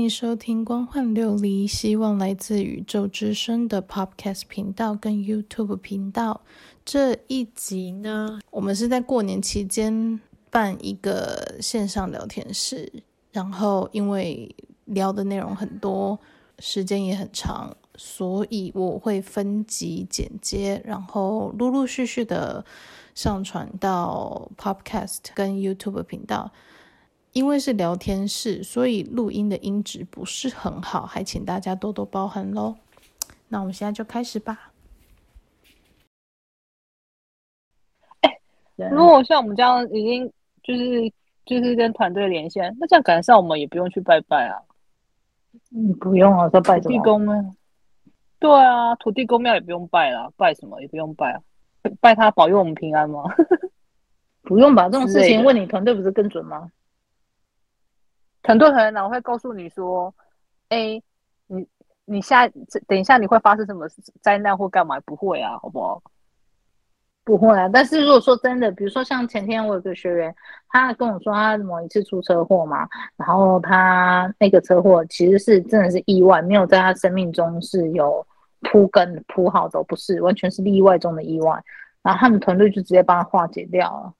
[0.00, 6.40] 迎收听《光幻琉璃》，希望来自宇宙之声的 Podcast 频道跟 YouTube 频道。
[6.86, 10.18] 这一集呢，我们是在过年期间
[10.48, 12.90] 办一个线上聊天室，
[13.30, 14.54] 然后因为
[14.86, 16.18] 聊的内容很多，
[16.58, 22.64] 时间也很长，所以我会分集剪接，然后陆陆续续的
[23.14, 26.50] 上传到 Podcast 跟 YouTube 频道。
[27.32, 32.74] 因为是聊天室，所以录音的音质不是很好，还请大家多多包涵喽。
[33.48, 34.72] 那我们现在就开始吧。
[38.22, 38.38] 哎，
[38.90, 41.12] 如果像我们这样已经就是
[41.46, 44.60] 就是跟团队连线，那这样赶上我们也不用去拜拜啊。
[45.72, 47.54] 嗯，不用啊，在拜土地公吗？
[48.40, 51.40] 对啊，土地公庙也不用拜啦，拜什么也不用拜啊，
[52.00, 53.22] 拜他保佑我们平安吗？
[54.42, 56.70] 不用吧，这种事情问你团队不是更准吗？
[58.42, 60.14] 团队可能我会告诉你说，
[60.70, 61.00] 哎，
[61.46, 61.66] 你
[62.04, 62.48] 你下
[62.88, 63.86] 等一下你会发生什么
[64.20, 64.98] 灾难或干嘛？
[65.00, 66.02] 不会啊，好不好？
[67.22, 67.68] 不会啊。
[67.72, 70.34] 但是如果说真的，比如说像前天我有个学员，
[70.68, 78.26] 他跟我说他某一次出车祸嘛，然后他那个车祸其实是真的是意外，没有在他生命中是有
[78.62, 81.62] 铺根铺好的，不是完全是意外中的意外。
[82.02, 84.14] 然后他们团队就直接帮他化解掉了。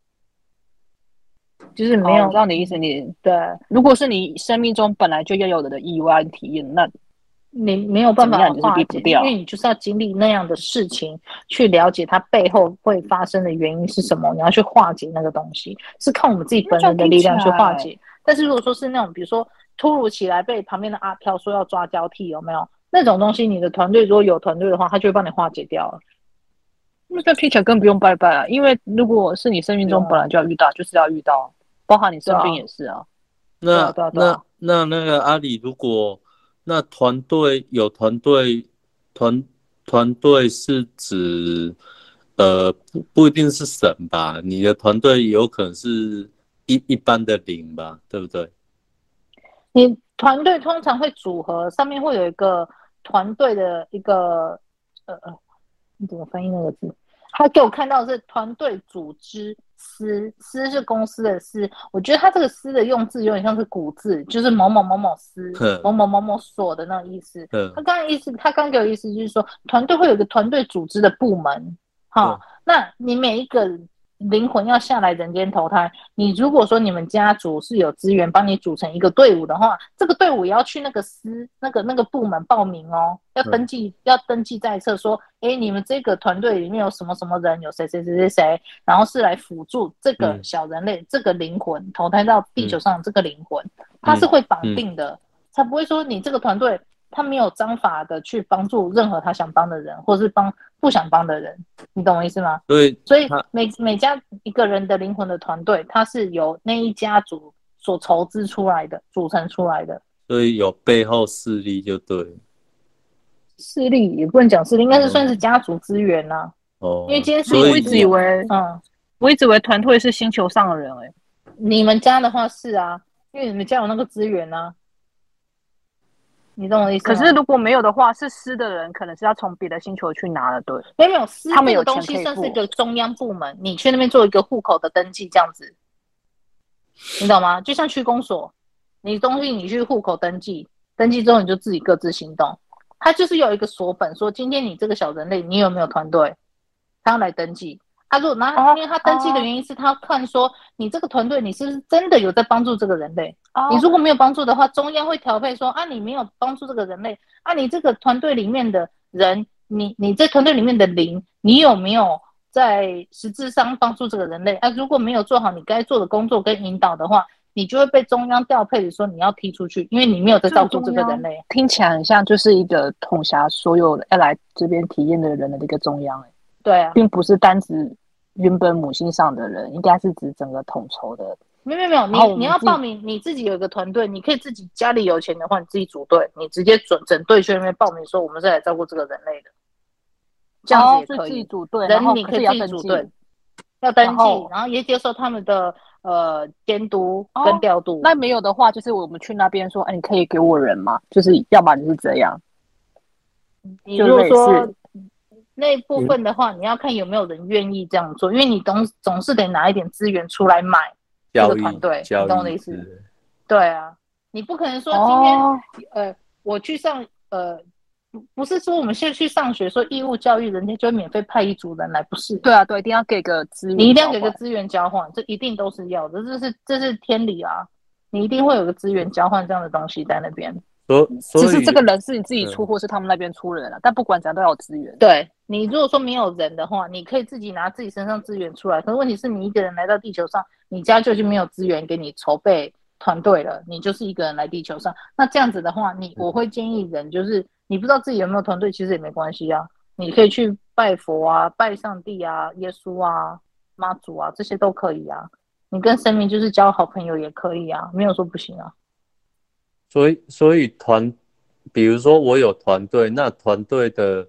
[1.75, 2.77] 就是没有，知道你意思。
[2.77, 3.33] 你对，
[3.69, 6.89] 如果是你生命中本来就要有的意外体验，那
[7.51, 17.99] 你没有办法化解，因为你就是要经历那样的事情，去了解它背后会发生的原因是什么，你要去化解那个东西，是靠我们自己本人的力量去化解。
[18.25, 23.47] 但是如果说是那种，比如说突如其来被旁边的阿飘说要抓交替，有没有那种东西？
[23.47, 25.99] 你的团队如果有团队的话，他就会帮你化解掉了。
[27.13, 31.53] 那这听起来更不用拜拜啊，因为如果是你生命中本来就要遇到，就是要遇到。
[31.87, 33.05] 包含你生病也是啊。
[33.59, 36.21] 那那那那个阿里，如果
[36.63, 38.65] 那团队有团队
[39.13, 39.43] 团
[39.85, 41.75] 团队是指
[42.37, 44.41] 呃不不一定是神吧？
[44.45, 46.31] 你的团队有可能是
[46.67, 47.99] 一一般的灵吧？
[48.09, 48.49] 对不对？
[49.73, 52.69] 你团队通常会组合，上面会有一个
[53.03, 54.61] 团队的一个
[55.07, 55.39] 呃呃，
[55.97, 56.95] 你怎么翻译那个字？
[57.43, 59.57] 他给我看到的是团队组织。
[59.83, 65.51] 司司是公司的司，我觉得他这个司的用字有点像是古字，就是某某某某司、
[65.83, 67.49] 某某某某所的那种意思。
[67.75, 71.79] 他刚刚意思，他刚给我意思就是说，团队会有一个团队组织的部门，
[72.11, 73.67] 好，那你每一个。
[74.21, 93.65] 灵魂要下来人间投胎，你如果说你们家族是有资源帮你组成一个队伍的话，这个队伍也要去那个司那个那个部门报名哦，要登记、嗯、要登记在册，说，哎，你们这个团队里面有什么什么人，有谁谁谁谁谁，然后是来辅助这个小人类、嗯、这个灵魂投胎到地球上这个灵魂，
[94.03, 95.19] 它是会绑定的，
[95.51, 96.79] 才不会说你这个团队。
[97.11, 101.57] 他没有章法的去帮助任何他想帮的人，或是帮不想帮的人，
[101.93, 102.61] 你懂我意思吗？
[102.67, 110.01] 对，所以每每家一个人的灵魂的团队，它是由那一家族所筹资出来的，组成出来的。
[110.29, 112.25] 所以有背后势力就对。
[113.59, 116.53] 势力也不能讲势力，应该是算是家族资源呐、啊。
[116.79, 117.07] 哦。
[117.09, 118.81] 因为今天是我一直以为，嗯，
[119.19, 121.13] 我一直以为团队是星球上的人、欸，哎，
[121.57, 122.99] 你们家的话是啊，
[123.33, 124.75] 因为你们家有那个资源呐、啊。
[126.61, 127.05] 你懂我意思？
[127.05, 130.79] 可是如果没有的话，是私的人可能是要从别的星球去拿的，对？
[130.99, 135.75] 没有，司他们有东西算是一个中央部门，你去那边做一个户口的登记，这样子，
[137.23, 137.63] 你懂吗？
[137.63, 138.53] 就像区公所，
[139.01, 142.59] 你东西你去户口登记，登记之后你就自己各自行动。
[142.99, 146.37] 他就是有一个锁本，说今天你这个小人类，你有没有团队？
[147.03, 147.81] 他要来登记。
[148.11, 153.35] 他如果拿，因为他登记的原因是他看说你这个团队，你是不是真的有在帮助这个人类？
[153.71, 162.21] 你如果没有帮助的话，中央会调配说啊，你没有帮助这个人类，啊，你这个团队里面的人，你你这团队里面的灵，你有没有
[162.51, 164.57] 在实质上帮助这个人类？
[164.57, 171.37] 啊，如果没有做好你该做的工作跟引导的话，你就会被中央调配的说你要踢出去，因为你没有在照顾这个人类。
[171.49, 176.25] 听起来很像就是一个统辖所有要来这边体验的人的一个中央，
[176.63, 177.97] 对啊，并不是单指。
[178.35, 181.37] 原本母星上的人，应该是指整个统筹的。
[181.65, 189.51] 没有没有，你你要报名，你自己有一个团队，你可以自己家里有钱的话，你自己组队，你直接整整队去那边报名，说我们是来照顾这个人类的，
[190.65, 191.31] 这样子也可以。
[191.31, 193.07] 自己组队，人你可以自己组队，
[193.81, 198.01] 要登记，然后也接受他们的呃监督跟调度。
[198.03, 201.01] 那没有的话，就是我们去那边说，哎，你可以给我人吗？
[201.11, 202.41] 就是要么就是这样。
[203.85, 204.73] 你如果说。
[205.61, 210.79] 那部分的话，你要看有没有人愿意这样做，因为你总总是得拿一点资源出来买
[211.33, 212.73] 这个团队，你懂我的意思？
[213.47, 213.95] 对啊，
[214.33, 215.61] 你不可能说今天、哦
[215.93, 217.57] 呃，我去上呃，
[218.11, 222.37] 不不是说我们现在去上学说义务教育，人家就会免费派一组人来，不是？
[222.39, 227.67] 对啊，对，一定要给个资源，你一定要给个资源交换，这一定都是要的，这是这是天理啊！
[228.11, 230.53] 你一定会有个资源交换这样的东西在那边。
[230.91, 234.97] 所所以只是这个人是你自己出，对或是他们那边出人了，但不管怎样都要有资源。
[234.99, 238.83] 对，你如果说没有人的话，你可以自己拿自己身上资源出来。
[238.83, 244.95] 可是问题是你一个人来到地球上，你家就已经没有资源给你筹备团队了，你就是一个人来地球上。
[245.17, 249.65] 那这样子的话，你我会建议人就是你不知道自己有没有团队，其实也没关系啊，
[249.97, 253.39] 你可以去拜佛啊、拜上帝啊、耶稣啊、
[253.77, 255.29] 妈祖啊，这些都可以啊。
[255.71, 258.73] 你跟神明就是交好朋友也可以啊，没有说不行啊。
[259.91, 261.13] 所以，所以团，
[261.73, 264.27] 比如说我有团队，那团队的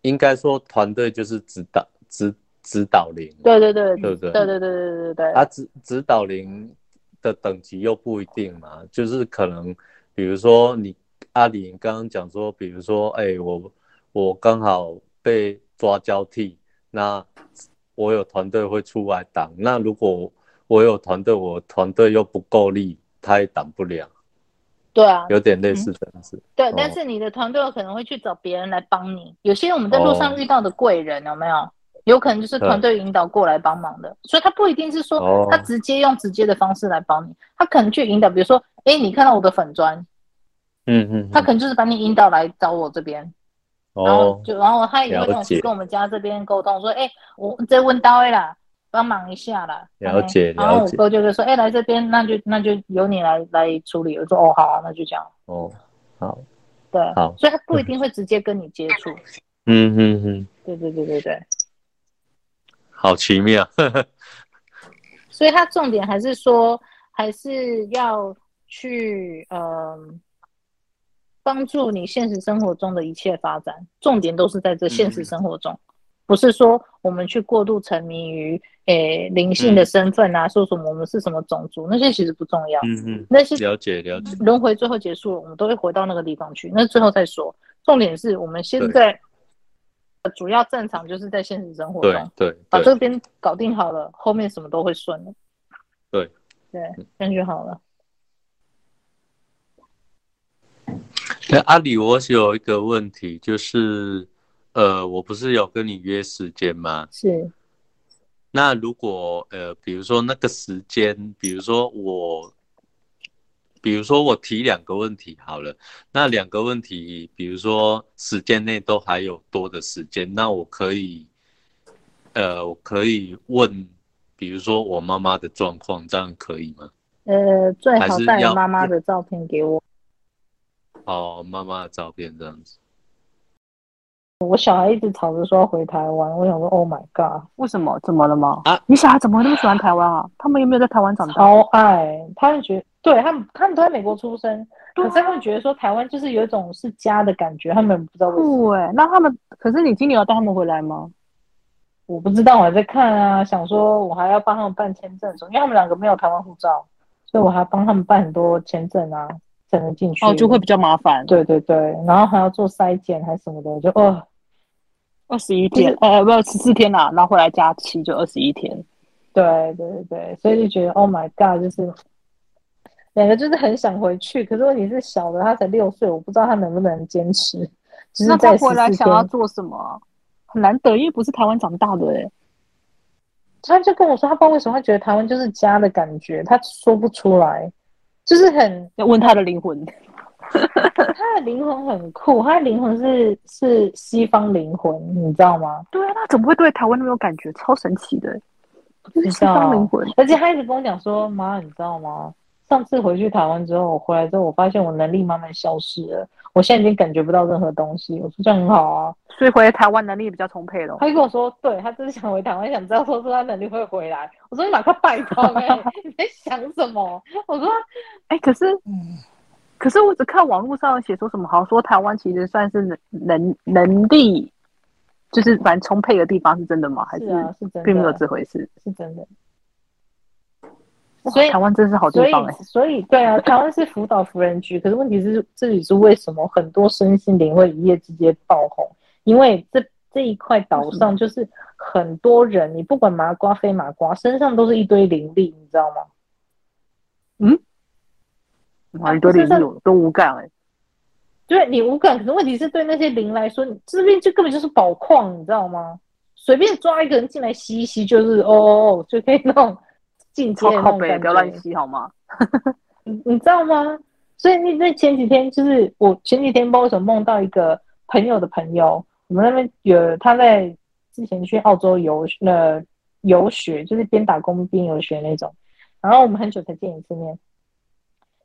[0.00, 4.32] 应该说团队就是指导指指导灵，对对对，对不对？
[4.32, 5.32] 对对对对对对对。
[5.34, 6.74] 他指指导灵
[7.20, 9.76] 的等级又不一定嘛，就是可能，
[10.14, 10.96] 比如说你
[11.32, 13.70] 阿里刚刚讲说，比如说，哎，我
[14.12, 16.56] 我刚好被抓交替，
[16.90, 17.22] 那
[17.94, 20.32] 我有团队会出来挡，那如果
[20.66, 24.08] 我有团队，我团队又不够力，他也挡不了。
[24.96, 26.38] 对啊，有点类似这样子。
[26.38, 29.34] 嗯、对，哦、但是你的团队有可能会去找别人来帮你。
[29.42, 31.54] 有些我们在路上遇到的贵人，有没有？
[31.54, 31.70] 哦、
[32.04, 34.16] 有可能就是团队引导过来帮忙的。
[34.22, 38.30] 所以他不一定是说他直接用直接的方式来帮你，哦、他可能去引导。
[38.30, 39.94] 比如说，哎，你看到我的粉砖，
[40.86, 43.22] 嗯嗯，他可能就是把你引导来找我这边。
[43.92, 44.06] 哦。
[44.06, 47.06] 然后就然后他也会跟跟我们家这边沟通说，哎，
[47.36, 48.56] 我在问到位啦。
[48.96, 50.54] 帮忙一下啦，了解。
[50.56, 55.70] 然后我哥就是说：“哎、欸，来这边，那就那就由你来来处理。”我说：“哦，好啊，那就这样。”哦，
[56.18, 56.38] 好，
[56.90, 59.10] 对，好，所以他不一定会直接跟你接触。
[59.66, 61.38] 嗯嗯嗯，对对对对对，
[62.88, 63.68] 好奇妙。
[65.28, 68.34] 所以他重点还是说，还是要
[68.66, 69.98] 去嗯、呃、
[71.42, 75.70] 帮助你现实生活中的一切发展，重点都是在这现实生活中。
[75.74, 75.85] 嗯
[76.26, 82.80] 不是说我们去过度沉迷于诶灵性的身份啊，嗯、说什么我们是什么种族，那些其实不重要。
[82.82, 84.36] 嗯嗯，那些了解了解。
[84.40, 86.70] 轮回最后结束了，我们都会回到那个地方去。
[86.74, 89.18] 那最后再说，重点是我们现在
[90.34, 95.32] 主要战场就是在现实生活中，对，对，把这边搞定好了，后面什么都会顺了。
[96.10, 96.28] 对
[96.72, 96.82] 对，
[97.18, 97.80] 这样就好了。
[101.48, 104.26] 那阿里，我有一个问题就是。
[104.76, 107.08] 呃，我不是有跟你约时间吗？
[107.10, 107.50] 是。
[108.50, 112.52] 那如果呃，比如说那个时间，比如说我，
[113.80, 115.74] 比如说我提两个问题好了，
[116.12, 121.26] 那两个问题，比如说时间内都还有多的时间，那我可以，
[122.34, 123.88] 呃，我可以问，
[124.36, 126.90] 比如说我妈妈的状况，这样可以吗？
[127.24, 129.82] 呃，最好带妈妈的照片给我。
[131.04, 132.76] 哦，妈妈的照片这样子。
[134.40, 137.98] 我小孩一直吵着说要回台湾，我想说，Oh my god，为什么？
[138.02, 138.60] 怎么了吗？
[138.66, 140.28] 啊，你小孩怎么会那么喜欢台湾啊？
[140.36, 141.32] 他们有没有在台湾长大？
[141.32, 148.76] 超爱，他们觉得，对他们，他们都在美国出生，可是他们觉得说台湾就是有一种是家的感觉，他们不知道为什么。
[148.76, 151.10] 对，那他们，可是你今年要带他们回来吗？
[152.04, 156.84] 我不知道，我还在看啊，想说我还要帮他们办签证，因为他们两个没有台湾护照，
[157.24, 159.26] 所以我还要帮他们办很多签证啊。
[159.68, 161.26] 才能进去哦，就会比较麻烦。
[161.26, 164.22] 对对对，然后还要做筛检还是什么的，就哦，
[165.28, 168.84] 二十一天，呃，不，十四天啦，然后回来加七就二十一天。
[169.32, 171.92] 对对对，所以就觉得 Oh my God，就是
[173.14, 177.68] 两个就是很想回去，可是问题是小的他才六岁，我不知道他能不能坚持。
[178.26, 180.00] 那他回来想要做什么？
[180.46, 182.30] 很难得，因为不是台湾长大的哎。
[183.62, 187.70] 他就跟我说，他不知道为什么会觉得台湾就是家的感觉，他说不出来。
[188.24, 189.86] 就是很要问他的灵魂，
[190.94, 195.82] 他的灵魂很酷，他的灵魂是是西方灵魂，你知道吗？
[195.90, 197.52] 对啊，他怎么会对台湾那么有感觉？
[197.52, 198.38] 超神奇的，
[199.14, 200.06] 就是西方灵魂。
[200.16, 202.32] 而且他一直跟我讲说：“妈，你知道吗？
[202.68, 210.96] 上次回去台湾之后，我回来之后，我发现我能力慢慢消失了。”我现在已经感觉不到任何东西，我说这样很好啊，所以回来台湾能力比较充沛了。
[210.98, 214.30] 他就跟我说，对，他就是想回台湾，想知道说说他能力会回来。
[214.48, 215.68] 我说你马上拜托哎，
[216.02, 217.22] 你在想什么？
[217.46, 217.68] 我说，
[218.28, 219.18] 哎、欸，可是，嗯，
[219.78, 224.50] 可是我只看网络上写说什么，好像说台湾其实算是能能能力，
[225.32, 227.04] 就是蛮充沛的地方，是真的吗？
[227.04, 227.26] 还是
[227.58, 229.26] 是真的，并没有这回事，是真的。
[231.30, 234.78] 所以台湾真是好地方哎、欸，所以对啊，台湾是福岛福人居。
[234.78, 238.88] 可是问题是，这里是为什么很多身心灵会一夜之间爆红？
[239.24, 245.96] 因为这这一块岛上就是很多人，你不管麻瓜非麻瓜，身上都是一堆灵力，你知道吗？
[247.38, 247.58] 嗯
[249.00, 250.50] 哇，你对灵有都无感哎、欸。
[251.46, 255.98] 对，你无感，可是问题是对那些灵来说，你这边就根本就是宝矿，你知道吗？
[256.34, 259.76] 随便抓一个人进来吸一吸，就是哦哦哦，就可以那种
[260.32, 261.18] 进阶那种感觉。
[261.18, 262.10] 不要乱吸好吗？
[263.04, 263.98] 你你知道吗？
[264.36, 270.76] 所以那那前几天就是我前几天不知道为什么梦到一个朋友的朋友，我们那边有他在
[271.12, 272.82] 之前去澳洲游呃
[273.22, 275.52] 游学，就是边打工边游学那种，
[276.02, 277.38] 然后我们很久才见一次面。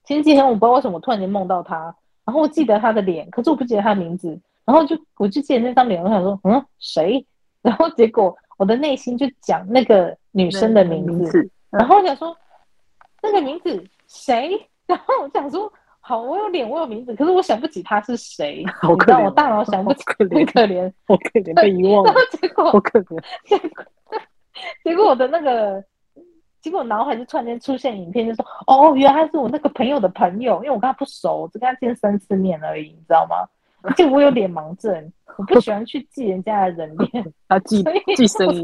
[0.06, 1.96] 前几天我不知道为什么我突然间梦到他。
[2.24, 4.40] 然后我记得他的脸，可是我不记得他的名字。
[4.64, 7.26] 然后就我就记得那张脸，我想说，嗯，谁？
[7.64, 11.12] 然后结果我的内心就讲那个女生的名字。
[11.14, 12.38] 名字然后我想说，
[13.24, 14.52] 那个名字谁？
[14.86, 18.64] 然后我想说，好，我有脸，我有名字，可是我想不起他是谁。
[18.80, 22.14] 好可怜，我大脑想不起，很可怜，好可怜，被遗忘了。
[22.14, 23.20] 然后结果，好可怜。
[24.86, 25.84] 结果我的那个。
[26.62, 33.48] 结果脑海就突然间出现影片，就说：“哦，原来是我那个朋友的朋友，因为我跟他不熟，只跟他见三次面而已，你知道吗？
[33.84, 37.84] 而且我有脸盲症，我不喜欢去记人家的人脸， 他记
[38.16, 38.64] 记声音，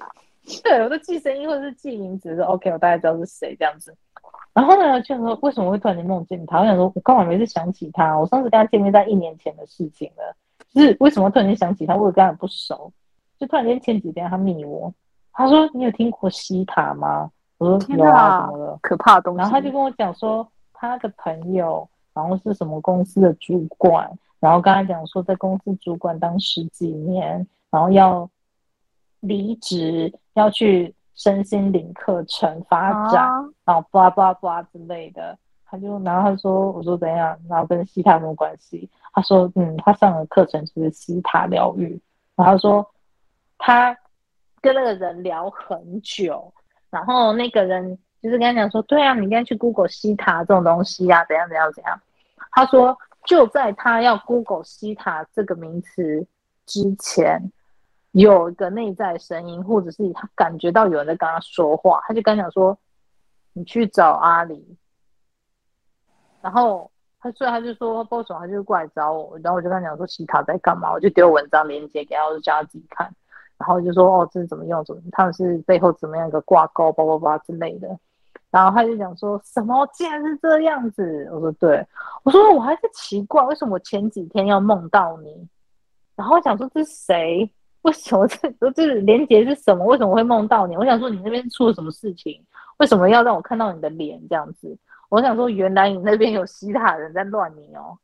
[0.62, 3.96] 对，我都记声音或者是记名字，说 OK，我大概知道是谁这样子。
[4.52, 6.60] 然后呢，就说为什么会突然间梦见他？
[6.60, 10.36] 我想说，我刚好没事想起他，我上次跟他见面在一年前的事情了，
[10.74, 11.96] 就是为什么突然间想起他？
[11.96, 12.92] 我跟他不熟，
[13.38, 14.92] 就突然间前几天他密我，
[15.32, 19.38] 他说：你有听过西塔吗？”我说有啊，什么的可怕的东西。
[19.38, 24.10] 然后他就跟我讲说，他的朋友，然后是什么公司的主管，
[24.40, 28.28] 然后跟他讲说，在公司主管当十几年，然后要
[29.20, 35.36] 离职，要去身心灵课程发展，啊、然后巴拉巴拉巴拉之类的。
[35.70, 37.38] 他就然后他说，我说怎样？
[37.46, 38.88] 然后跟西塔有什么关系？
[39.12, 42.00] 他说，嗯，他上的课程是西塔疗愈。
[42.34, 42.90] 然后他说，
[43.58, 43.94] 他
[44.62, 46.50] 跟那个人聊很久。
[46.90, 52.00] 然后那个人就是跟他讲说，对啊，你应该去 Google 西塔这种东西啊，怎样怎样怎样。
[52.50, 56.26] 他说就在他要 Google 西塔这个名词
[56.66, 57.52] 之前，
[58.12, 62.76] 有一个内在声音，或者是他感觉到有人在跟他说话，他就跟他讲说，
[63.52, 64.76] 你去找阿里。
[66.40, 66.90] 然后
[67.20, 73.12] 他所以他就说，boss 他就过来找我，然后我就跟他讲说西塔在干嘛，我就丢文章链接给他，我就叫他自己看。
[73.58, 74.84] 然后就说哦，这是怎么用？
[74.84, 75.02] 怎么？
[75.12, 77.88] 他们是背后怎么样一个挂钩，叭叭叭之类的。
[78.50, 81.28] 然后他就讲说什么竟然是这样子？
[81.32, 81.86] 我说对，
[82.22, 85.46] 我说我还是奇怪，为什么我前几天要梦到你？
[86.16, 87.50] 然后我想说这是谁？
[87.82, 89.84] 为什么这这连接是什么？
[89.84, 90.76] 为什么会梦到你？
[90.76, 92.42] 我想说你那边出了什么事情？
[92.78, 94.76] 为什么要让我看到你的脸这样子？
[95.08, 97.98] 我想说原来你那边有西塔人在乱你哦，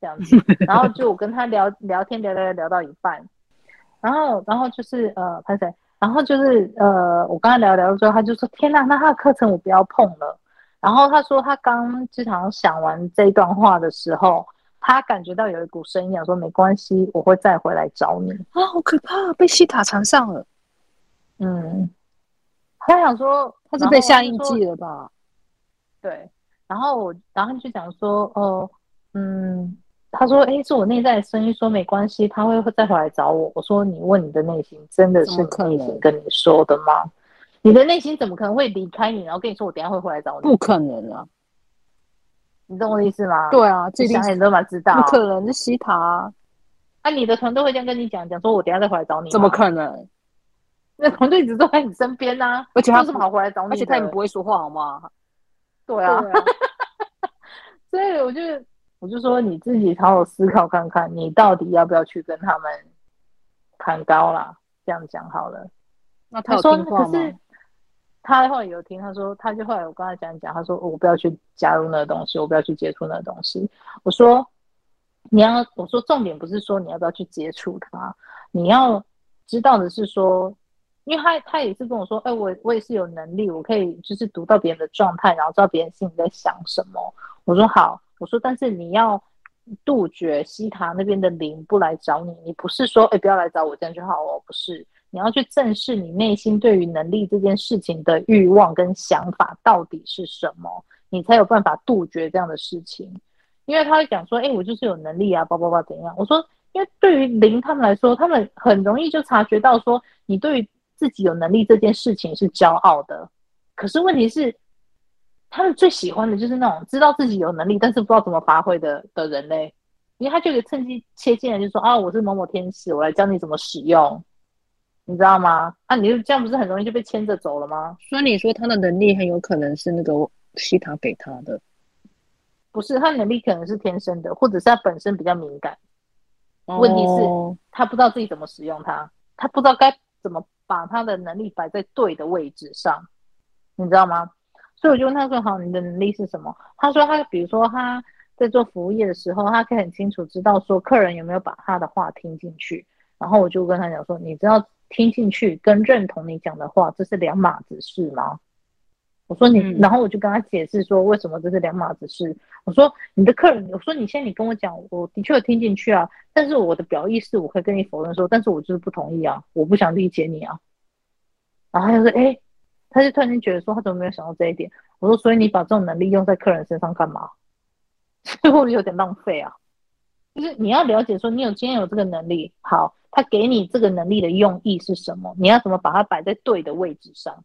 [0.00, 0.36] 这样子。
[0.66, 3.24] 然后就我跟他聊聊天，聊聊聊到一半。
[4.04, 5.74] 然后，然后就是呃，潘谁？
[5.98, 10.38] 然后就是呃，我跟他聊聊之后，他就说：“天哪，那他的课程我不要碰了。”
[10.78, 14.46] 然后他说，他刚经常想完这一段话的时候，
[14.78, 20.44] 他感觉到有一股声音讲说：“没关系，我会再回来找你。”啊，好可怕，被西塔缠上了。
[21.38, 21.88] 嗯，
[22.80, 25.10] 他想说他是被下印记了吧？
[26.02, 26.28] 对。
[26.66, 28.68] 然后我，然后他就讲说：“哦、
[29.12, 29.78] 呃，嗯。”
[30.18, 37.04] 他说：“哎，是我内在的声音说没关系，他会再回来找我。”我说：“你问你的内心，真的是内心跟你说的吗？
[37.62, 40.48] 你的内心怎么可能会离开你，然后跟你说我等下会回来找你？
[40.48, 41.24] 不可能啊！
[42.66, 43.50] 你懂我的意思吗？
[43.50, 44.94] 对啊，这想你都蛮知道。
[44.96, 46.32] 不可能是西塔啊！
[47.02, 49.30] 啊，你的团队会这样跟你讲，讲说我等下再回来找你？
[49.30, 50.08] 怎么可能？
[50.96, 55.02] 那团队一直都在你身边呢、啊，而且他是跑回来找你，而且他也不会说话，好吗？
[55.86, 56.44] 对啊，对啊
[57.90, 58.40] 所以我就。
[59.04, 62.72] 我就说你自己好好思考看看，你到底要不要去跟他们
[63.76, 64.56] 谈高啦？
[64.86, 65.68] 这样讲好了。
[66.30, 67.04] 那他有听话吗？
[67.04, 67.36] 可是
[68.22, 73.68] 他后来有听，他说他就后来我跟他讲讲，他说我不要去加入那个东西，我不要去接触那个东西。
[74.04, 74.42] 我说
[75.24, 78.16] 你要，我说重点不是说你要不要去接触他，
[78.52, 79.04] 你要
[79.46, 80.50] 知道的是说，
[81.04, 87.14] 因为他他也是跟我说，哎，我我也是有能力，我可以就是读到别人的状态，然后知道别人心里在想什么。
[87.44, 88.00] 我说好。
[88.24, 89.22] 我说，但是你要
[89.84, 103.14] 杜绝西塔那边的灵不来找你，你不是说哎，不要来找我这样就好哦，不是，你要去正视你内心对于能力这件事情的欲望跟想法到底是什么，你才有办法杜绝这样的事情。
[103.66, 106.14] 因为他会讲说，哎，我就是有能力啊，叭叭叭怎样？
[106.16, 113.28] 我说，因为对于灵他们来说，他们很容易就察觉到说，你对于自己有能力这件事情是骄傲的，
[113.74, 114.56] 可是问题是。
[115.54, 119.72] 他们最喜欢的就是那种知道自己有能力，但是不知道怎么发挥的的人类，
[120.18, 124.20] 因为他就可以趁机切进来，就说啊，我是某某天使，我来教你怎么使用，
[125.04, 125.72] 你知道吗？
[125.86, 127.96] 啊，你就这样不是很容易就被牵着走了吗？
[128.10, 130.12] 所以你说他的能力很有可能是那个
[130.56, 131.60] 西塔给他的，
[132.72, 135.78] 不是他能力可能是天生的，或者是他本身比较敏感。
[136.66, 137.22] 问题是，
[137.70, 143.06] 他不知道自己怎么使用它，他不知道该怎么把他的能力摆在对的位置上，
[143.76, 144.32] 你知道吗？
[144.84, 148.04] 所以我就问他说：“好，你的能力是什么？”他说：“他比如说他
[148.36, 152.84] 在做服务业的时候，他可以很清楚知道说客人有没有把他的话听进去。
[153.18, 158.38] 然后我就跟他讲说：‘你知道听进去跟认同你讲的话，这是两码子事吗？’
[159.26, 162.36] 我说你，然后我就跟他解释说为什么这是两码子事。
[162.64, 170.60] 我说你的客人，我说你现在你跟我讲，我的确有听进去啊，但是我的表意识我可以跟你否认说，但是我就是不同意啊，我不想理解你啊。
[171.72, 172.38] 然后他就说：“哎。”
[172.94, 174.70] 他就突然间觉得说，他怎么没有想到这一点？
[175.00, 177.28] 我说，所以你把这种能力用在客人身上干嘛？
[178.40, 179.52] 最后有点浪费啊。
[180.32, 185.34] 就是你要了解说，你有今天有这个能力，好，他给你这个能力的用意是什么？
[185.36, 187.44] 你要怎么把它摆在对的位置上？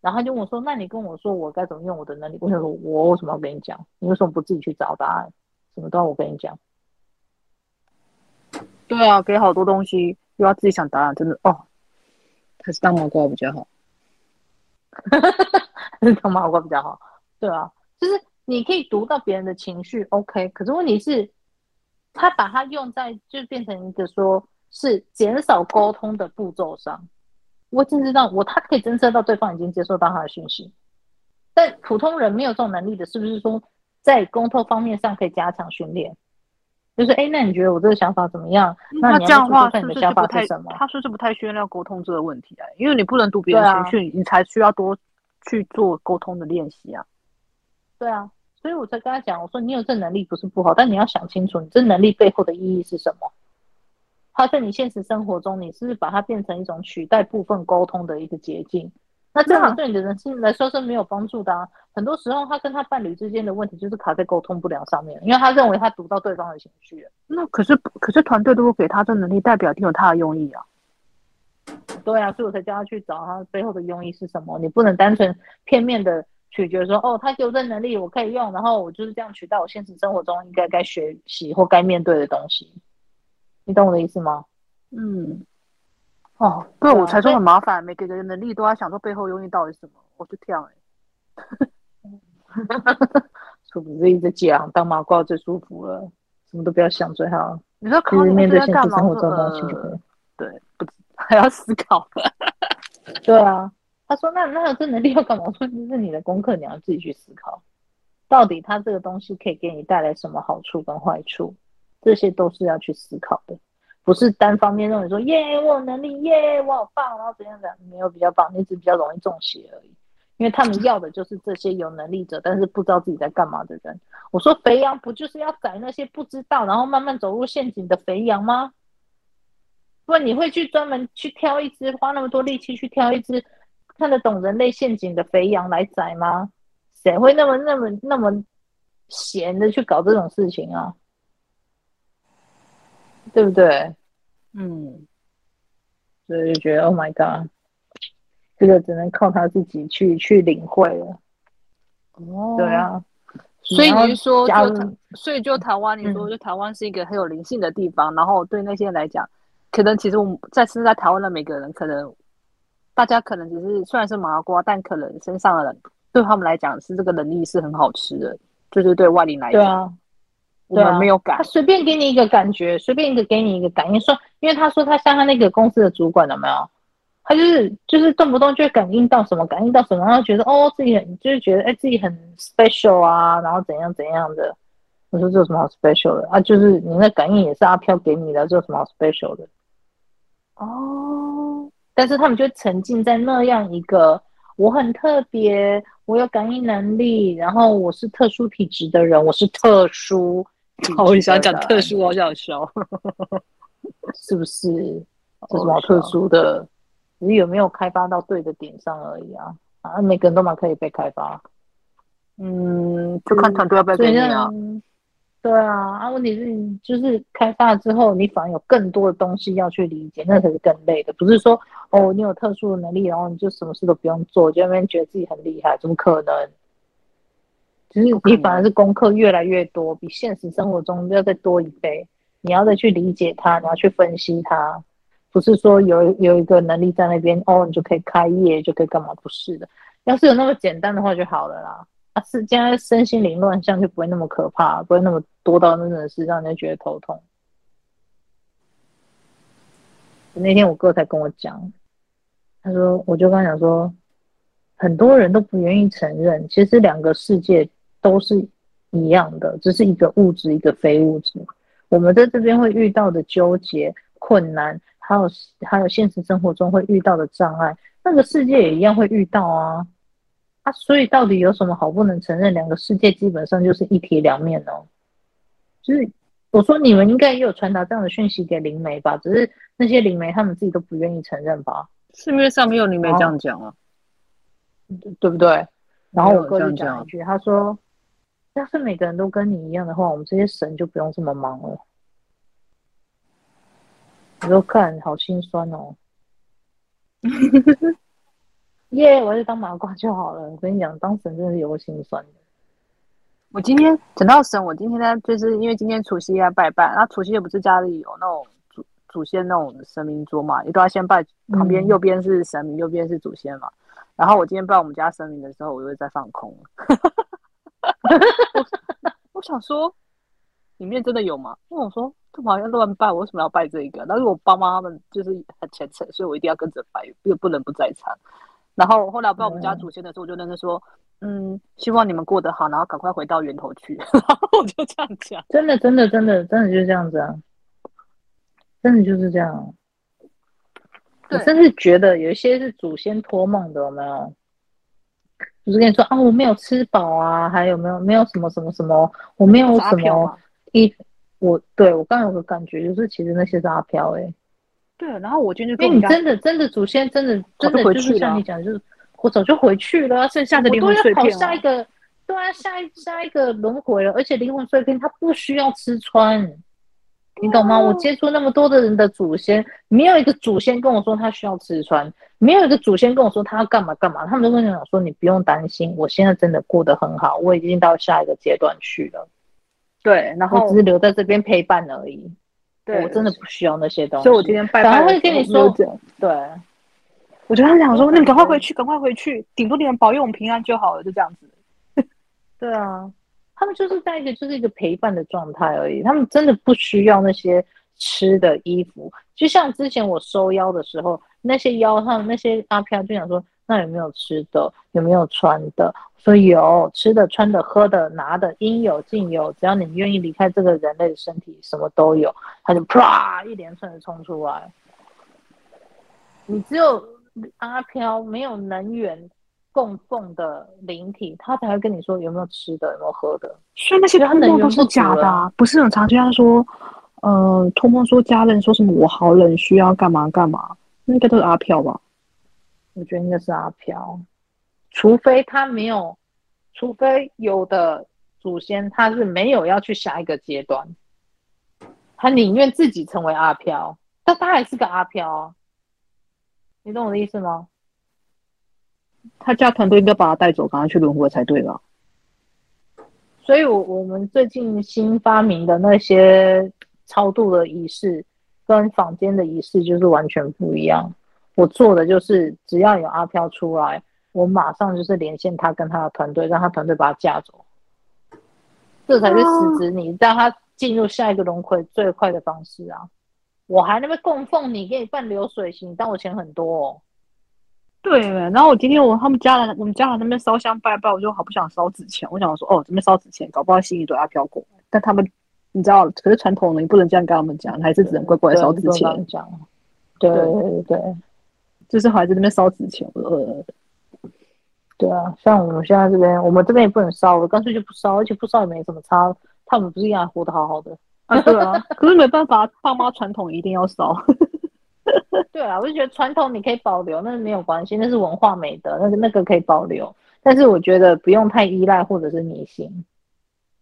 [0.00, 2.38] 然后他就问我说，那你跟我说我该怎么用我的能力？
[2.40, 3.78] 我想说，我为什么要跟你讲？
[3.98, 5.30] 你为什么不自己去找答案？
[5.74, 6.58] 什么都要我跟你讲？
[8.88, 11.66] 对啊，给好多东西又要自己想答案，真的哦，
[12.62, 13.68] 还是当麻瓜比较好。
[15.10, 15.68] 哈哈哈，
[16.00, 16.98] 还是当麻瓜比较好，
[17.38, 21.30] 对啊，就是你可以读到别人的情绪，OK，可是问题是，
[22.12, 27.08] 他把它用在就变成一个说是减少沟通的步骤上。
[27.70, 30.72] 我真知道，我他可以侦测到对方已经接受到他的讯息，
[31.52, 33.62] 但普通人没有这种能力的，是不是说
[34.02, 36.16] 在沟通方面上可以加强训练？
[36.96, 38.74] 就是哎，那你觉得我这个想法怎么样？
[39.02, 40.72] 那你这样的话，你的想法是什么？
[40.78, 44.96] 他说是不太需要沟通这个问题啊，因为你不能读别人情绪，啊、你才需要多
[45.48, 47.04] 去做沟通的练习啊。
[47.98, 48.30] 对啊，
[48.62, 53.30] 所以我才跟他讲，我说你有这能力不是不好，但你要想清楚，你这能力背后的意义是什么？
[54.32, 58.90] 他在你现实生活中，你是不是把它变成一种取代部分沟通的一个捷径？
[59.36, 61.68] 那这样对你的人生来说是没有帮助的啊！
[61.92, 67.06] 很多时候，他跟他伴侣之间的问题就是卡在沟通不良上面，因为他认为他读到对方的情绪。
[67.26, 70.62] 那可是，可是团队如果给他这能力，代表一定有他的用意啊。
[72.02, 74.58] 对啊，所以我才叫他去找他背后的用意是什么。
[74.58, 82.72] 你不能单纯片面的取决说，哦，他有这能力，我可以用，然后我就是这样取代我现实生活中应该该学习或该面对的东西。
[83.64, 84.44] 你懂我的意思吗？
[84.90, 85.44] 嗯。
[86.38, 90.72] 哦，对，我才说很麻烦，每个人的能力都要想说背后用意到底是什么，我就跳哎。
[93.72, 96.10] 是不是一直讲当麻瓜最舒服了，
[96.50, 97.58] 什么都不要想最好。
[97.78, 99.92] 你说考虑面对现实生活中的东西就可以。
[99.92, 100.00] 呃、
[100.36, 102.08] 对，不还要思考。
[103.22, 103.70] 对啊，
[104.08, 105.44] 他说那那这能力要干嘛？
[105.46, 107.62] 我说这是你的功课，你要自己去思考，
[108.28, 111.54] 到底他这个东西可以给你带来什么好处跟坏处，
[112.00, 113.58] 这些都是要去思考的。
[114.06, 119.92] 不是单方面认为说耶，我有能力耶，我好棒，然后怎样怎样，没有比较棒，你只比较容易中邪而已。
[120.36, 124.00] 因为他们要的就是这些有能力者，但是不知道自己在干嘛的人。
[124.30, 128.70] 我说肥羊不就是要宰那些不知道，然后慢慢走入陷阱的肥羊吗？
[130.04, 133.44] 不你会去专门去挑一只，花那么多力气去挑一只
[133.98, 136.48] 看得懂人类陷阱的肥羊来宰吗？
[137.02, 138.30] 谁会那么那么那么
[139.08, 140.94] 闲的去搞这种事情啊？
[143.32, 143.94] 对不对？
[144.54, 145.06] 嗯，
[146.26, 147.46] 所以就觉得 Oh my God，
[148.58, 151.18] 这个只能靠他自己去去领会了。
[152.12, 153.04] 哦，对啊，
[153.62, 154.54] 所以你是说就，
[155.14, 159.28] 所以就台湾，你说就台湾是一个很有灵性的地方，嗯、然后对那些人来讲，
[159.70, 162.14] 可能其实我们在身在台湾的每个人，可能
[162.94, 165.76] 大家可能只是虽然是麻瓜，但可能身上的人
[166.12, 168.38] 对他们来讲是这个能力是很好吃的，
[168.70, 169.60] 就是对外灵来讲。
[169.60, 169.92] 对啊。
[170.68, 176.54] 对啊，没有感，他随便给你一个感觉，随便一个给你一个感应，说，因为他说他像他那个公司的主管有没有？
[177.28, 184.54] 他就是就是动不动就感应到什么，感应到什么，然后觉得哦自己很就是觉得哎自己很 special 啊，然后怎样怎样的。
[185.10, 186.40] 我说这有什么好 special 的啊？
[186.40, 189.44] 就是你那感应也是阿飘给你的，这有什么好 special 的？
[190.56, 194.20] 哦，但是他们就沉浸在那样一个
[194.56, 200.46] 我很特别，我有感应能力，然后我是特殊体质的人，我是特殊。
[200.98, 202.70] 我很想讲特殊，好想笑，
[204.14, 204.68] 是不是？
[205.48, 206.66] 这是什么特殊的？
[207.18, 209.54] 只是有没有开发到对的点上而已啊？
[209.82, 211.40] 啊，每个人都蛮可以被开发。
[212.38, 214.50] 嗯，就看团队要不要给你啊。
[215.40, 221.12] 对啊，啊，问题是就是开发了之后，你反而有更多的东西要去理解，那才是更累的。
[221.14, 221.58] 不是说
[221.90, 226.34] 哦，你有特殊的能力，然后你就什么事都不用做，就那边觉得自己很厉害，怎么可能？
[227.96, 232.06] 其实你反而是功课越来越多，比现实生活中要再多一倍。
[232.42, 234.84] 你要再去理解它，你要去分析它，
[235.32, 239.14] 不是说有有一个能力在那边哦，你就可以开业，就可以干嘛？
[239.22, 239.66] 不是的。
[240.04, 241.86] 要是有那么简单的话就好了啦。
[242.12, 247.18] 啊，是现在身心灵乱象就不会那么可怕，不会那么多到那种事让人家觉得头痛。
[250.34, 251.72] 那天我哥才跟我讲，
[252.62, 253.90] 他说，我就跟他讲说，
[254.76, 257.66] 很多人都不愿意承认，其实两个世界
[258.06, 258.46] 都是
[258.90, 261.44] 一样的，只是一个物质，一个非物质。
[261.88, 265.28] 我们在这边会遇到的纠结、困难，还有
[265.62, 269.84] 还有现实生活中会遇到的障碍，那个世界也一样会遇到啊。
[270.62, 272.54] 啊，所以到底有什么好不能承认？
[272.54, 274.86] 两个世界基本上就是一体两面哦。
[275.82, 276.08] 就是
[276.52, 279.16] 我说你们应该也有传达这样的讯息给灵媒吧？
[279.16, 281.88] 只是那些灵媒他们自己都不愿意承认吧？
[282.14, 283.74] 市面上没有灵媒这样讲啊，
[285.18, 285.66] 对不对？
[286.12, 287.78] 然后我哥就讲一句，他说
[288.60, 291.78] ：“要是每个人都跟你一样的话，我们这些神就不用这么忙了。”
[294.42, 295.96] 你说看好心酸哦。
[298.90, 300.48] 耶！Yeah, 我就当麻瓜就好了。
[300.48, 302.30] 我跟你讲，当神真的是有个心酸的。
[303.52, 311.24] 我今天讲到神，我今天呢，就是因为今天除夕要拜拜，那除夕也不是家里有那种祖祖先那种神明桌嘛，你都要先拜。
[311.48, 313.68] 旁边右边是神明，嗯、右边是祖先嘛。
[314.14, 316.56] 然后我今天拜我们家神明的时候，我又在放空。
[318.54, 319.94] 我， 我想说，
[320.78, 321.56] 里面真的有吗？
[321.68, 323.10] 因为我说干嘛要乱拜？
[323.12, 324.04] 我为什么要拜这一个？
[324.08, 328.16] 但是我爸妈他们就是很虔诚，所以我一定要跟着拜，又不能不在场。
[328.74, 330.82] 然后后来拜我们家祖先的时候，我就跟他说
[331.20, 333.96] ：“嗯，希望你们过得好，然后赶快回到源头去。
[334.12, 335.42] ”然后我就这样讲。
[335.48, 337.34] 真的，真的，真的，真的就是这样子啊！
[338.82, 339.74] 真的就是这样。
[341.30, 344.32] 我甚至觉得有一些是祖先托梦的，有没有？
[345.66, 350.38] 就是跟你说啊，我没有吃饱啊，还有没有没有什么什么什么，我没有什么
[350.72, 350.94] 一，
[351.40, 354.34] 我对我刚有个感觉，就是其实那些是阿飘哎、欸。
[354.96, 358.80] 对，然后我今天就因为你真的真的祖先真的真的就是像你讲，就是
[359.18, 361.84] 我早就回去了，剩下的灵魂碎片，下一个
[362.26, 366.40] 对啊，下一下一个轮回了，而且灵魂碎片它不需要吃穿，
[367.42, 367.78] 你懂吗？
[367.78, 379.28] 我接触那么多的人的祖先，没有一个祖先跟我说他需要吃穿，没有一个祖先跟我说他要干嘛干嘛，他们都跟你讲说你不用担心，我现在真的过得很好，我已经到下一个阶段去了，
[380.02, 382.30] 对，然后我只是留在这边陪伴而已。
[382.84, 384.90] 对，我真的不需要那些东西，所以我今天拜拜。
[384.90, 385.68] 反而会跟你说，
[386.20, 386.30] 对，
[387.48, 391.50] 我就跟他讲说，那你赶快回去，赶快回去，顶多你们保佑我们平安就好了，就这样子。
[392.60, 393.10] 对啊，
[393.56, 397.64] 他们就是在一个就是一个陪伴的状态而已，他们真的不需要那些
[397.96, 399.10] 吃的衣服。
[399.34, 405.92] 就像之前我收腰的时候，那些腰他们那些阿飘就想说，那有没有吃的，有没有穿的？
[406.18, 409.52] 说有吃的、穿的、喝的、拿的，应有尽有。
[409.52, 412.34] 只要你愿意离开这个人类的身体，什么都有。
[412.64, 414.70] 他就啪一连串的冲出来。
[416.46, 417.02] 你只有
[417.58, 419.30] 阿飘没有能源
[419.76, 423.54] 供奉的灵体，他才会跟你说有没有吃的，有没有喝的。
[423.74, 426.18] 所以那些托梦都是假的啊，不是很常见。
[426.18, 426.66] 他说，
[427.20, 432.00] 呃，托梦说家人说什么我好冷，需要干嘛干嘛，那应该都是阿飘吧？
[432.94, 434.18] 我觉得应该是阿飘。
[434.92, 436.16] 除非他没有，
[436.72, 438.06] 除非有的
[438.40, 440.88] 祖先他是没有要去下一个阶段，
[442.16, 445.54] 他宁愿自己成为阿飘，但他还是个阿飘，
[446.82, 447.68] 你懂我的意思吗？
[449.38, 451.80] 他家团队应该把他带走，赶快去轮回才对吧？
[453.42, 456.72] 所以我，我们最近新发明的那些
[457.06, 458.24] 超度的仪式，
[458.66, 461.12] 跟坊间的仪式就是完全不一样。
[461.54, 464.02] 我做的就是，只要有阿飘出来。
[464.32, 467.64] 我马上就是连线他跟他的团队，让他团队把他架走，
[469.08, 473.08] 这才是实质你让他进入下一个轮回最快的方式啊！
[473.66, 477.00] 我还那边供奉你，给你办流水席，但我钱很多哦。
[478.08, 484.78] 对，然后我今天我他们家人，我们家人那边烧香拜拜，我就好不想烧纸钱，我想说哦，这边烧纸钱，搞不好吸引一堆阿飘过来。
[484.88, 485.28] 但他们
[485.72, 489.44] 你知道，可是传统的你不能这样跟他们讲，还是只能乖乖烧纸钱讲。
[490.20, 491.16] 对对对，对
[491.88, 493.64] 就是还在那边烧纸钱，呃。
[494.98, 499.34] 对啊，像我们现在这边，我们这边也不能烧，我干脆就不烧，而且不烧也没什么差，
[499.66, 501.38] 他们不是一样活得好好的啊？
[501.42, 504.16] 对啊，可是没办法，爸妈传统一定要烧。
[505.52, 510.14] 对啊，我就觉得传统你可以保留，那没有关系，那是文化美德，那个那个可以保留。
[510.42, 513.04] 但是我觉得不用太依赖或者是迷信，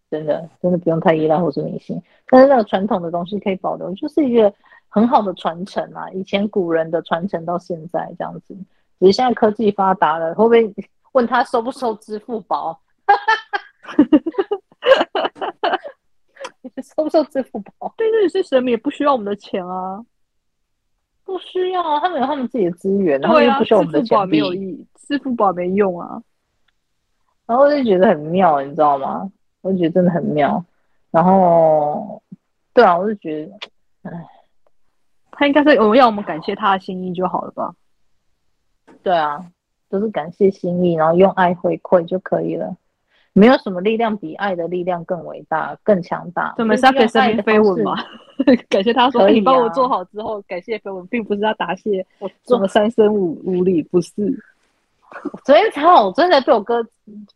[0.09, 2.01] 真的真的不用太依赖或者是迷信。
[2.27, 4.53] 但是那个传统的东西可以保留，就是一个
[4.89, 8.55] 很好的传承啊，以前古人的传承到现在这样子，
[8.99, 10.73] 只是现在科技发达了，会不会？
[11.15, 12.77] 问他收不收支付宝？
[16.83, 17.93] 收不收支付宝？
[17.95, 20.03] 对，那些神明也不需要我们的钱啊，
[21.25, 24.07] 不需要啊，他们有他们自己的资源，然后，又不需要我们的钱币。
[24.07, 26.21] 支付宝没有意义，支付宝没用啊。
[27.47, 29.31] 然后我就觉得很妙，你知道吗？
[29.61, 30.63] 我就觉得真的很妙。
[31.11, 32.21] 然后，
[32.73, 34.27] 对啊，我就觉得，哎，
[35.31, 37.73] 他应该是我们要我们感谢他的心意就好了吧？
[39.01, 39.45] 对啊，
[39.89, 42.75] 都是感谢心意，然后用爱回馈就可以了。
[43.37, 46.53] 没有什么力量比爱的力量更伟大、更强大。
[46.55, 46.83] 怎么是
[47.43, 47.93] 飞吻吗？
[48.69, 54.11] 感谢他说、啊、你帮我做好之后，感谢飞吻，并不是要答谢我做了三生五五里，不是。
[55.43, 56.81] 昨天才好，我真的被我哥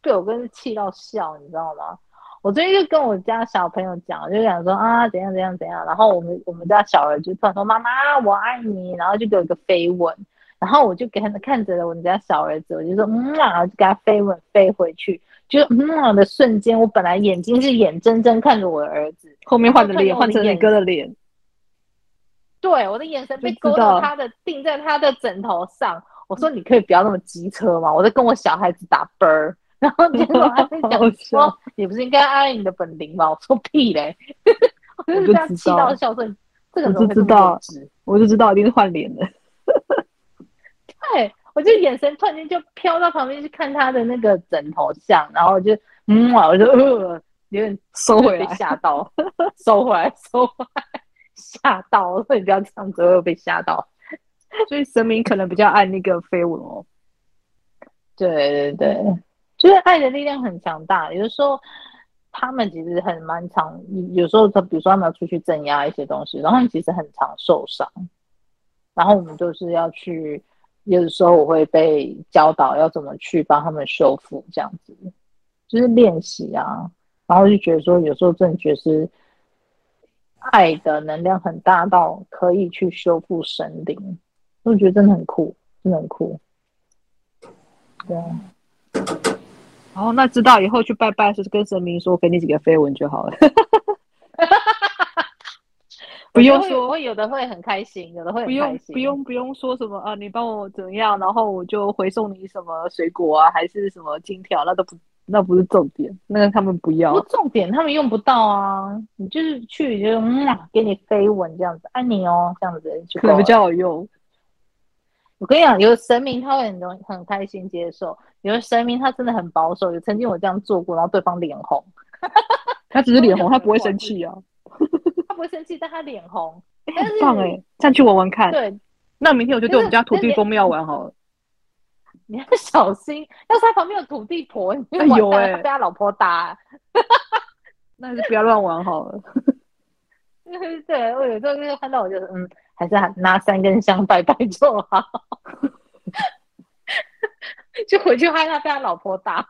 [0.01, 1.99] 被我哥气到笑，你知道吗？
[2.41, 7.89] 我昨天就跟我家小朋友讲，就讲说啊怎样怎样怎样，然后我们我们家小儿就突然说妈妈
[8.23, 10.15] 我爱你，然后就给我一个飞吻，
[10.59, 15.19] 然后我就给他看着我们家小儿子，我就说嗯，然后就给他飞吻飞回去。
[15.47, 21.15] 就嗯啊的瞬间，我本来眼睛是眼睁睁看着我的儿子，后面换的脸换成你哥的脸，
[22.61, 26.03] 对，我的眼神被勾到他的，定在他的枕头上。
[26.27, 27.91] 我说你可以不要那么机车吗？
[27.91, 33.27] 我在跟我小孩子打啵儿，然后 结果他在讲说你不是应该爱你的本领吗？
[33.31, 34.15] 我说屁嘞，
[35.07, 36.37] 我就这样气到笑声，
[36.71, 37.59] 这个我就知道，
[38.05, 39.27] 我就知道一定是换脸的，
[41.13, 41.33] 对。
[41.55, 49.11] 我就眼神突然间就飘到旁边去看他的那个枕头像，然后就嗯，我就呃有点收回来，吓到，
[49.65, 50.83] 收回来，收回来，
[51.35, 53.85] 吓到，所以你不要这样子，我又被吓到。
[54.69, 56.85] 所以神明可能比较爱那个飞吻哦。
[58.15, 59.17] 对对对，
[59.57, 61.11] 就是爱的力量很强大。
[61.11, 61.59] 有的时候
[62.31, 63.81] 他们其实很蛮常，
[64.13, 67.91] 有时候他比如说他们要出去镇压一些东西，然后他们其实很常受伤，
[68.93, 70.41] 然后我们就是要去。
[70.89, 74.91] 有的时候我会被教导要怎么去帮他们修复，这样子
[75.67, 76.89] 就是练习啊。
[77.27, 79.07] 然后就觉得说，有时候真的觉得是
[80.39, 84.17] 爱的能量很大到可以去修复神灵，
[84.63, 86.39] 我觉得真的很酷，真的很酷。
[88.07, 88.25] 对啊。
[89.93, 93.37] 哦，那知道以后去拜拜是跟神明说，给你几个飞吻就好了。
[96.31, 98.93] 不用说，我有的会很开心，有的会很开心。
[98.93, 107.13] 不用不用不用说什么啊，你帮我怎样，然后我就回送你什么水果啊，还是什么金条，那都不那不是重点，那个他们不要。
[107.13, 108.99] 不重点，他们用不到啊。
[109.15, 114.07] 你就是去就嗯，给你飞吻这样子，爱你哦这样子就，可能比较好用。
[115.39, 119.91] 我跟你讲，有的神明他会很容很开心接受，有的神明他真的很保守。
[119.91, 121.83] 有曾经我这样做过，然后对方脸红，
[122.89, 124.35] 他只是脸红，他不会生气啊。
[125.39, 127.63] 不会生气，但他脸红，欸、很棒哎、欸！
[127.79, 128.51] 上去玩玩看。
[128.51, 128.77] 对，
[129.19, 131.13] 那明天我就对我们家土地公庙玩好了。
[132.25, 136.57] 你要小心，要是他旁边有土地婆， 你就有哎，被他老婆打。
[137.95, 139.17] 那就不要乱玩好了。
[140.85, 145.01] 对，我有时候就看到，我就嗯，还是拿三根香拜拜就好。
[147.87, 149.41] 就回去害他被他老婆打。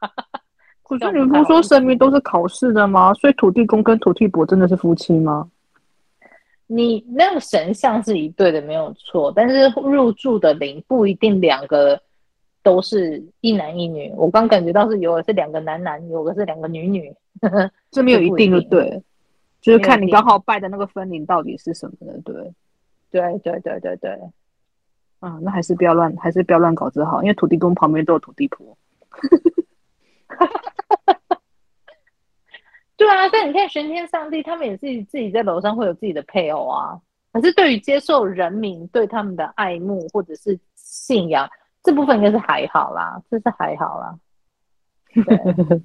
[0.84, 3.12] 可是你不是说神明都是考试的吗？
[3.16, 5.50] 所以土地公跟土地婆真的是夫妻吗？
[6.72, 12.00] 你那个神像是一对的，没有错，但是入住的灵不一定两个
[12.62, 14.14] 都是一男一女。
[14.16, 17.12] 我刚感觉到是有的是两个男男，有的是两个女女，
[17.90, 19.02] 这没有一定的对，
[19.60, 22.54] 就是看你刚好拜的那个分灵到底是什么的，对，
[23.10, 24.12] 对对对对对，
[25.22, 28.78] 啊，那还是不要乱，还是不要乱搞这好，因为土地公旁边都有土地婆。
[33.00, 37.00] 对啊，但你看玄天上帝，他们也是自己在楼上会有自己的配偶啊。
[37.32, 41.50] 可是对于接受人民对他们的爱慕或者是信仰
[41.82, 44.20] 这部分，应该是还好啦，这是还好啦。
[45.14, 45.82] 对，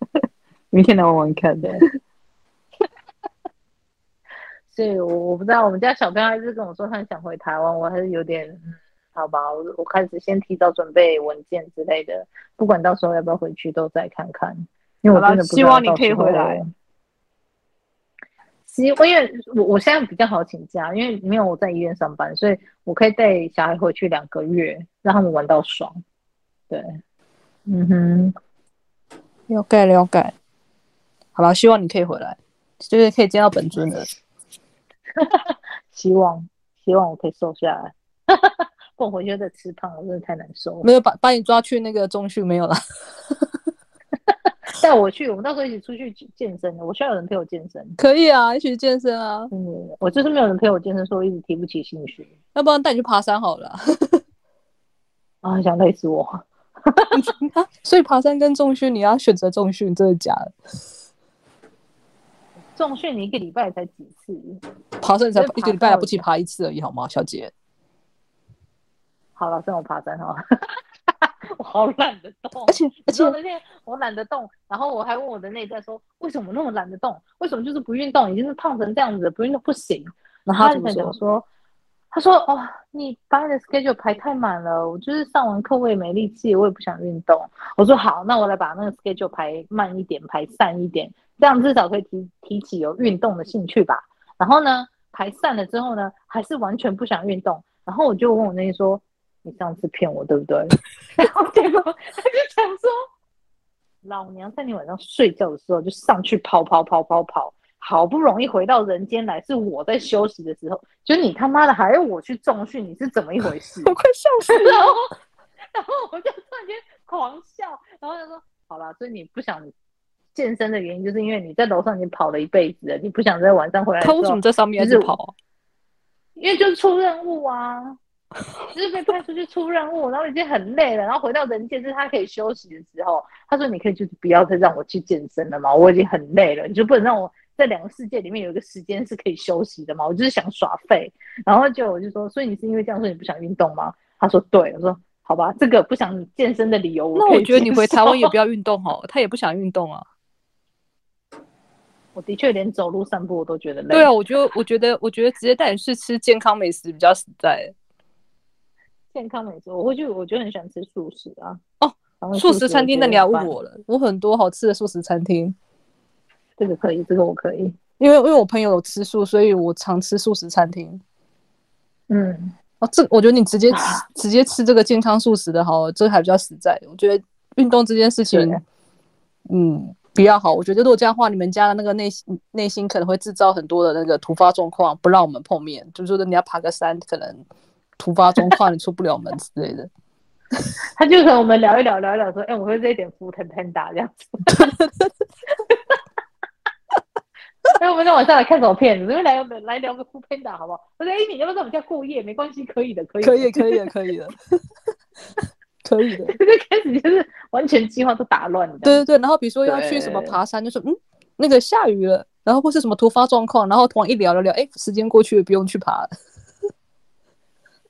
[0.70, 1.70] 明天来玩玩看的。
[4.70, 8.74] 所以我我不知道，我们家小朋友一直跟我说他想回台湾，我还是有点嗯，
[9.12, 14.66] 好吧，我我开始先提早准备文件之类的，不管到时候要不要回去，都再看看。
[15.04, 16.64] 因为我真的希望你可以回来。
[18.66, 25.94] 希我因为我我现在比较好请假，因为没有我在医院上班，所以我可以带小孩回去两个月，让他们玩到爽。
[26.68, 26.82] 对，
[27.64, 28.34] 嗯哼，
[29.48, 30.32] 了解了解。
[31.32, 32.36] 好了，希望你可以回来，
[32.78, 34.02] 就是可以见到本尊的。
[35.92, 36.48] 希望
[36.82, 37.94] 希望我可以瘦下来，
[38.96, 40.80] 不然我回去再吃胖，我真的太难受了。
[40.82, 42.74] 没有把把你抓去那个中训没有了。
[44.84, 46.84] 带我去，我们到时候一起出去健身的。
[46.84, 47.82] 我需要有人陪我健身。
[47.96, 49.48] 可以啊，一起健身啊。
[49.50, 52.38] 嗯，我就是没有人陪我健身，所以我一直提不起兴趣。
[52.52, 53.74] 要不然带你去爬山好了。
[55.40, 56.44] 啊，想累死我。
[57.82, 60.52] 所以爬山跟重训，你要选择重训，真的假的？
[62.76, 64.38] 重训你一个礼拜才几次？
[65.00, 67.50] 爬山才一个礼拜，不起爬一次而已，好吗，小姐？
[69.32, 70.26] 好了，算我爬山哈。
[70.28, 70.36] 我
[71.74, 77.20] 好懒得动，而且而且那天我懒得动，然后我还问我的内在说，为什么那么懒得动？
[77.38, 78.30] 为什么就是不运动？
[78.30, 80.04] 已经是胖成这样子，不运动不行。
[80.44, 81.44] 然后他就跟我说，
[82.10, 82.60] 他说哦，
[82.92, 87.50] 你把你的 schedule 排太满了，我就是上完课我也没力气，我也不想运动。
[87.76, 93.98] 我说好，那我来把那个 schedule 排慢一点，排散一点，这样至少可以提提起有运动的兴趣吧。
[94.38, 97.64] 然后呢，排散了之后呢，还是完全不想运动。
[97.84, 99.02] 然后我就问我那说。
[99.46, 100.56] 你上次骗我对不对？
[101.16, 102.90] 然后结果他就想说，
[104.02, 113.82] 老娘在你晚上睡觉的时候就上去跑跑跑跑跑，好不容易回到人间来，是我在休息的时候，就你他妈的还要我去重训，你是怎么一回事？
[113.86, 114.72] 我快笑死了！
[115.72, 117.68] 然后我就突然间狂笑，
[118.00, 119.62] 然后他说：“好啦，所以你不想
[120.32, 124.00] 健身的原因，就是因为你在楼上已经跑了一辈子了，你不想在晚上回来。
[124.00, 125.34] 他为什么在上面一直跑啊？
[126.34, 127.98] 因为就是出任务啊。”
[128.74, 133.22] 就是被派出去出任务，然后已经很累了，然后回到人间是他可以休息的时候。
[133.48, 140.04] 他说：“你可以就是不要再让我去健身了嘛，我已经很累了，你就不能让我在两个世界里面有一个时间是可以休息的嘛？
[140.04, 141.12] 我就是想耍废。”
[141.46, 150.02] 然后就我就说：“所以你是因为这样说你不想运动吗？”他说：“对。”我说：“好吧，这个不想健身的理由我，那我觉得你回台湾也不要运动哦，他也不想运动啊。
[152.14, 153.88] ”我的确连走路散步我都觉得累。
[153.88, 157.72] 对啊，我觉得我觉得我觉得直接带你去吃健康美食比较实在。
[159.14, 161.56] 健康美食，我会去，我就很喜欢吃素食啊。
[162.18, 163.70] 哦，素食餐厅，那你要问我了。
[163.86, 165.54] 我很多好吃的素食餐厅，
[166.58, 171.00] 这个可以，这个我可以，因为因为我朋友有吃素，所以我常吃素食餐厅。
[172.08, 173.78] 嗯，哦，这我觉得你直接吃
[174.16, 176.76] 直接吃这个健康素食的好，这个还比较实在。
[176.90, 177.24] 我觉得
[177.54, 178.60] 运动这件事情，
[179.48, 180.52] 嗯，比较好。
[180.52, 185.88] 我觉得如果这样的话，你们家的那个内心内心可能会制造很多的那个突发状况，不让我们碰面。
[185.94, 187.32] 就是说你要爬个山，可能。
[187.98, 189.88] 突发状况，你出不了门之类的。
[190.96, 194.26] 他就和我们聊一聊，聊一聊，说：“哎、欸，我会这一点 foodpanda 这样子。
[197.80, 199.10] ”哎，我们在晚上来看什么片子？
[199.10, 200.80] 因为来来聊个 foodpanda 好不好？
[200.98, 202.22] 我说：“哎、欸，你要不要在我们家过夜？
[202.22, 204.28] 没关系，可以的，可以，可以，可以的，可以的，
[205.82, 208.70] 可以的。”这个开始就是完全计划都打乱。
[208.78, 210.94] 对对对，然后比如说要去什么爬山，就说：“嗯，
[211.36, 216.10] 那个下雨了。”然后或是什么突发状况，然后突然一聊聊聊，哎、欸，时间过去了，不用去爬了。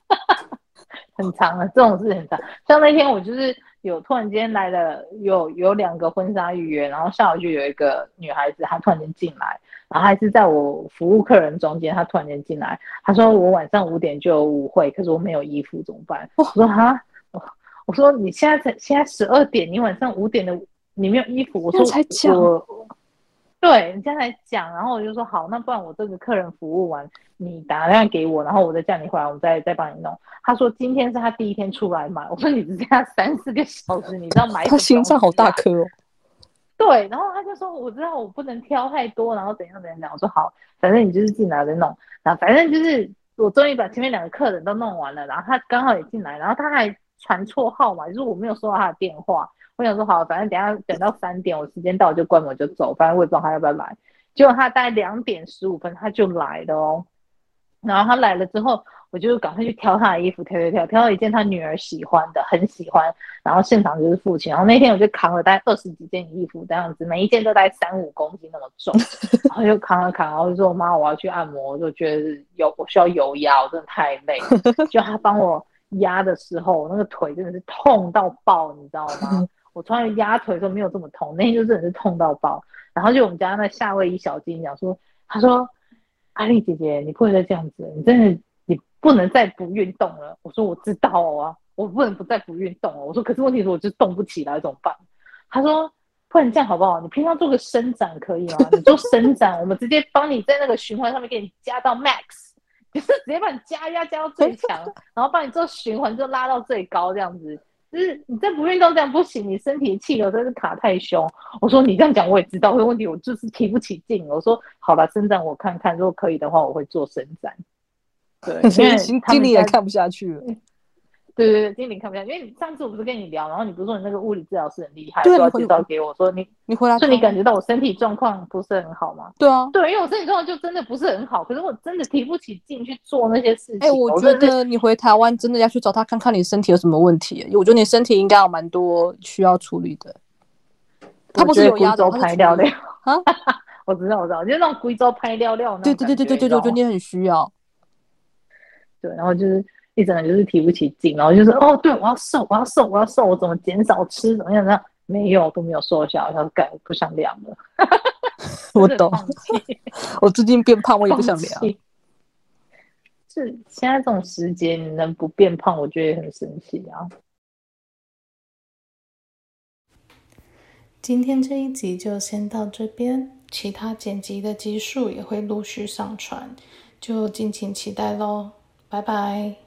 [1.17, 2.39] 很长啊，这种事很长。
[2.67, 16.29] 像那天我就是有突然间来了，有有两个婚纱预约，然后下午就有一个女孩子，她突然间进来，然后还是在我服务客人中间，她突然间进来，她说我晚上五点就有舞会，可是我没有衣服怎么办？
[16.35, 17.01] 我说哈，
[17.85, 20.59] 我说你现在才现在十二点，你晚上五点的
[20.95, 22.35] 你没有衣服，我说才讲。
[23.61, 30.17] 对，你现在来讲，然后我就说好，那不然我这个客人服务完，你打电话给我，然后我再叫你回来，我再再帮你弄。
[30.43, 34.63] 他说今天是他第一天出来买， 我说你只剩下三四个小时，你知道买？
[34.69, 35.85] 他心脏好大颗哦。
[36.77, 40.11] 对，然后他就说我知道我不能挑太多，然后怎样怎样讲。
[40.11, 49.49] 我说好，反正你就是进来再弄，然后反正就是我终于把前面两个客人都弄完了，然后他刚好也进来，然后他还传错号码，就是我没有收到他的电话。
[49.77, 53.95] 我想说好，反正等下等到三点，我时间到我就关门就走，反正我也不知道他要不要来。
[54.33, 57.05] 结果他大概两点十五分他就来了哦，
[57.85, 63.13] 然后他来了之后，我就赶快去挑他的衣服，挑挑挑，挑到一件他女儿喜欢的，很喜欢。
[63.43, 68.93] 然后现场就是付钱，然后那天我就扛了大概二十几件衣服这样子，每一件都大概三五公斤那么重，
[69.49, 74.85] 然后就扛了扛，然后就说妈，我要去按摩，我就觉得有我需要油压，我真的太累了。
[74.87, 75.65] 就他帮我
[75.99, 79.47] 压的时候，我那个腿真的是痛到爆，你知道吗？
[79.73, 82.63] 我从来压腿的时候没有这么痛，那天就真的是痛到爆。
[82.93, 85.69] 然后就我们家那夏威夷小金讲说，他说
[86.35, 94.95] ：“阿丽姐姐，你不会再这样子，你真的你不能再不运动了。”我说：“我知道啊，我不能不再不运动了。”我说：“可是问题是我就动不起来，怎么办？”
[95.49, 95.91] 他说
[96.29, 97.01] ：“不然这样好不好？
[97.01, 98.69] 你平常做个伸展可以吗？
[98.71, 102.53] 你做伸展，我们直接帮你在那个循环上面给你加到 max，
[102.93, 104.77] 就是直接把你加压加到最强，
[105.13, 107.59] 然后帮你做循环就拉到最高这样子。”
[107.95, 111.25] 就是你再不运动这样不行，你身体气流真是卡太凶。
[111.61, 114.27] 我说你这样讲我也知道，这个问题我就是提不起劲。
[114.27, 117.55] 我说好吧，伸展我看看，如果可以的话，我会做伸展。
[118.41, 120.43] 对， 因为经理也看不下去了。
[121.35, 129.31] 对对对，经理看不下去，因为上次我不是跟你聊，然后你不是说你那个物理治疗师很厉害，对，要介绍给我说你你回来，说你感觉到我身体状况不是很好吗？
[129.37, 133.79] 对啊，对，因为我身体状况就真的不是很好，可是我真的提不起劲去做那些事情。
[133.81, 137.45] 哎、欸，我觉得你回台湾真的要去找他看看你身体有什么问题。
[137.53, 140.15] 我觉得你身体应该有蛮多需要处理的。
[141.33, 142.71] 他不是有压轴排料料
[143.03, 143.13] 啊？
[143.85, 145.77] 我知道我知道，就是那种贵州排尿尿。
[145.79, 147.51] 对对对对对对，我觉得你很需要。
[149.01, 149.63] 对，然后就是。
[149.95, 154.85] 一整个就是提不起劲，然后就是哦，对，我要瘦，我要瘦，我要瘦，我怎么减少吃，怎么样怎么样？
[155.07, 157.57] 没有，都没有瘦下来，他说改不想量了。
[158.73, 159.11] 我懂，
[160.21, 161.61] 我最近变胖，我也不想量。
[163.29, 167.07] 是现在这种时节，你能不变胖，我觉得也很神奇啊。
[171.01, 176.55] 今天这一集就先到这边，其他剪辑的集数也会陆续上传，
[176.99, 178.51] 就敬请期待喽。
[178.89, 179.64] 拜拜。